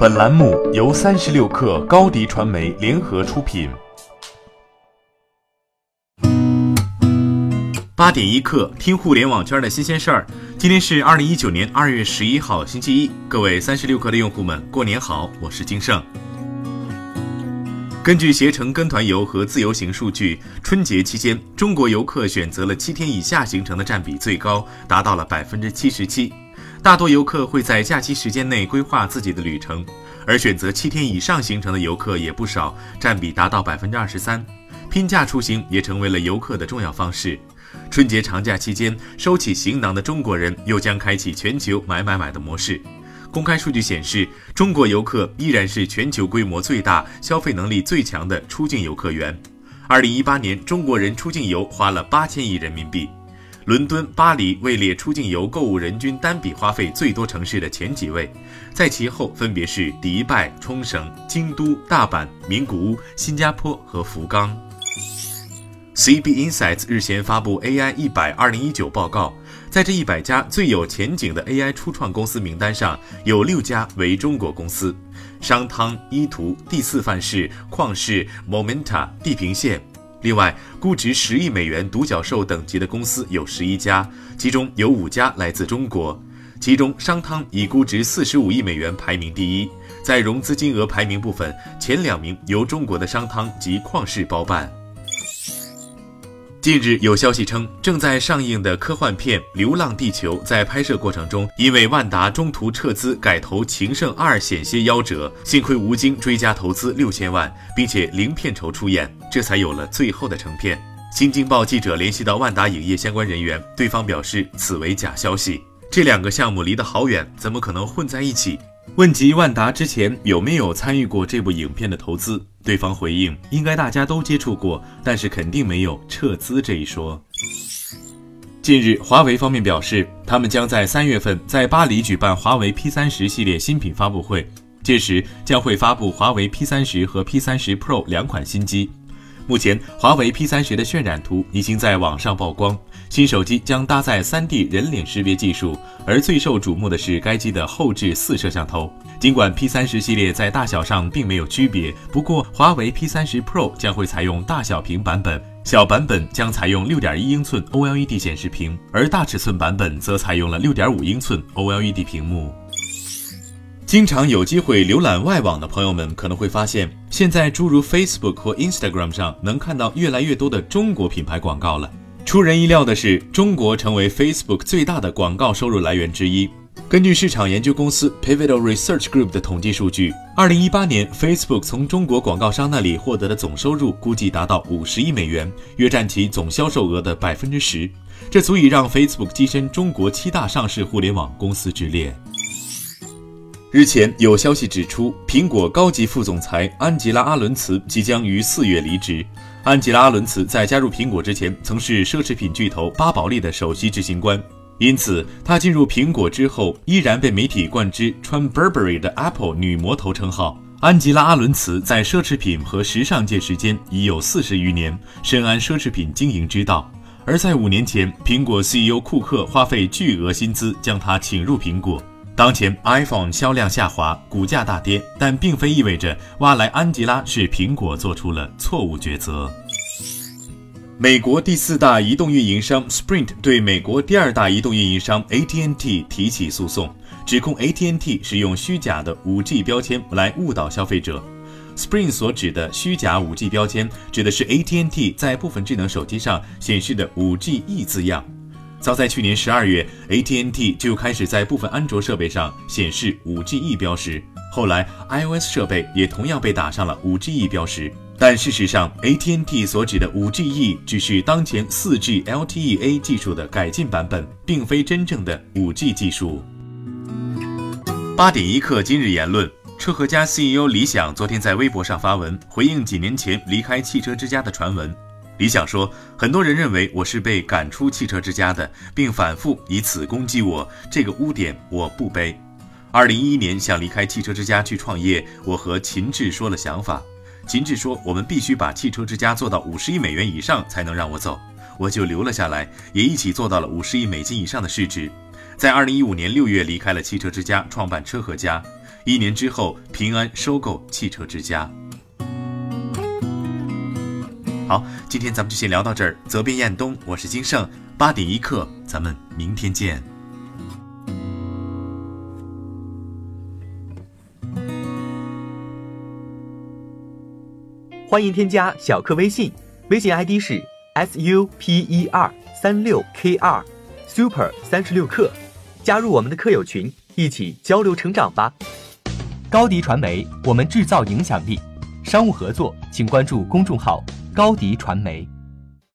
[0.00, 3.68] 本栏目由三十六氪高低传媒联合出品。
[7.94, 10.26] 八点一刻，听互联网圈的新鲜事儿。
[10.56, 13.10] 今天是二零一九年二月十一号，星期一。
[13.28, 15.30] 各位三十六氪的用户们，过年好！
[15.38, 16.02] 我是金盛。
[18.02, 26.32] 根据携程跟团游和自由行数据，春节期间中国游客选择了七天以下行程的占比最高，达到了百分之七十七。
[26.82, 29.84] 大多游客会在假期时间内规划自己的旅程，
[30.26, 34.44] 而选择七天以上行程的游客也不少，占比达到百分之二十三。
[34.88, 37.38] 拼假出行也成为了游客的重要方式。
[37.90, 42.80] 春节长假期间，收起行囊的中国人又将开启全球买买买的模式。
[43.30, 49.38] 公开数据显示，中国游客依然是全球规模最大、消费能力最强的出境游客源。
[49.86, 53.08] 二零一八年，中国人出境游花了八千亿人民币。
[53.70, 58.28] 伦敦、巴黎位列出境游购物人均单笔花费最多城市的前几位，
[58.74, 64.60] 在其后分别是迪拜、冲绳、京都、大阪、名古屋、新加坡和福冈。
[65.94, 69.32] CB Insights 日前发布 AI 一百二零一九报告，
[69.70, 74.92] 在这一百家最有前景的 AI 初创公司名单上，有六家为中国公司：
[75.40, 79.80] 商汤、依图、第四范式、旷视、Momenta、地平线。
[80.22, 86.20] 另外，估值十亿美元独角兽等级的公司有十一家，其中有五家来自中国。
[86.60, 89.68] 其中，商汤以估值四十五亿美元排名第一。
[90.02, 94.70] 在融资金额排名部分，前两名由中国的商汤及旷视包办。
[96.60, 110.80] 近日有消息称，正在上映的科幻片《流浪地球》在拍摄过程中，因为万达中途撤资改投《情圣二》险些夭折，幸亏吴京追加投资六千万，并且零片酬出演，这才有了最后的成片。
[111.12, 115.60] 新京报记者联系到万达影业相关人员，对方表示此为假消息。
[115.90, 118.58] 这两个项目离得好远，怎么可能混在一起？
[118.96, 127.20] 问及万达之前有没有参与过这部影片的投资，对方回应：应该大家都接触过，但是肯定没有撤资这一说。
[128.62, 134.48] 近日，华为方面表示，他们将在三月份在巴黎举办华为 P 三十系列新品发布会，
[134.82, 138.90] 届时将会发布华为 P 三十和 P 三十 Pro 两款新机。
[139.46, 142.78] 目前，华为 P 三十的渲染图已经在网上曝光。
[143.08, 148.92] 新手机将搭载 3D 人脸识别技术，而最受瞩目的是该机的后置四摄像头。
[149.18, 162.54] 尽管 P30 系列在大小上并没有区别，不过华为 P30 Pro 将会采用大小屏版本，小版本将采用6.1英寸 OLED 显示屏，而大尺寸版本则采用了6.5英寸 OLED 屏幕。
[163.90, 171.90] 经常有机会浏览外网的朋友们可能会发现，现在诸如 Facebook 或 Instagram 上能看到越来越多的中国品牌广告了。
[172.24, 176.48] 出人意料的是，中国成为 Facebook 最大的广告收入来源之一。
[176.88, 187.90] 根据市场研究公司 Pivotal Research Group 的统计数据，二零一八年 Facebook 从中国广告商那里获得的总收入估计达到五十亿美元，约占其总销售额的百分之十。
[188.30, 192.14] 这足以让 Facebook 跻身中国七大上市互联网公司之列。
[193.72, 199.24] 日前有消息指出，苹果高级副总裁安吉拉·阿伦茨即将于四月离职。
[199.62, 204.42] 安吉拉·阿伦茨在加入苹果之前，曾是奢侈品巨头巴宝莉的首席执行官，
[204.78, 210.60] 因此她进入苹果之后，依然被媒体冠之“穿 Burberry 的 Apple 女魔头”称号。
[210.80, 216.90] 安吉拉·阿伦茨在奢侈品和时尚界时间已有四十余年，深谙奢侈品经营之道。
[217.24, 222.02] 而在五年前，苹果 CEO 库克花费巨额薪资将他请入苹果。
[222.40, 229.52] 当前 iPhone 销量下滑，股价大跌，但并非意味着挖来安吉拉是苹果做出了错误抉择。
[230.96, 236.88] 美国第四大移动运营商 Sprint 对美国第二大移动运营商 AT&T 提起诉讼，
[237.26, 241.22] 指控 AT&T 使用虚假的 5G 标签来误导消费者。
[241.76, 248.24] Sprint 所指的虚假 5G 标签，指的是 AT&T 在部分智能手机上显示的 5GE 字样。
[248.80, 254.22] 早在去年十二月，ATNT 就开始在部分安卓设备上显示 5GE 标识。
[254.50, 257.92] 后来，iOS 设备也同样被打上了 5GE 标识。
[258.18, 266.42] 但事实上，ATNT 所指的 5GE 只是当前 4G LTE-A 技术的改进版本，并非真正的 5G 技术。
[268.16, 274.94] 八点一刻，今日言论：车和家 CEO 李想昨天在微博上发文回应几年前离开汽车之家的传闻。
[275.40, 280.68] 李想说，很多人认为我是被赶出汽车之家的，并反复以此攻击我。
[280.92, 282.38] 这个污点我不背。
[282.90, 287.02] 二零一一年想离开汽车之家去创业，我和秦志说了想法。
[287.48, 291.40] 秦志说，我们必须把汽车之家做到五十亿美元以上才能让我走，
[291.78, 295.10] 我就留了下来，也一起做到了五十亿美金以上的市值。
[295.56, 298.62] 在二零一五年六月离开了汽车之家，创办车和家。
[299.06, 301.72] 一年之后，平安收购汽车之家。
[304.70, 306.16] 好，今天咱们就先聊到这儿。
[306.28, 307.68] 责编：彦东，我是金盛。
[307.98, 310.00] 八点一刻，咱们明天见。
[318.08, 319.50] 欢迎添加小课微信，
[319.88, 320.64] 微信 ID 是
[320.94, 322.32] s u p e r
[322.62, 323.60] 三六 k 二
[324.06, 325.32] super 三十六课，
[325.82, 328.54] 加入我们的课友群，一起交流成长吧。
[329.50, 331.58] 高迪传媒，我们制造影响力。
[332.04, 334.04] 商务合作，请关注公众号
[334.34, 335.28] 高迪传媒。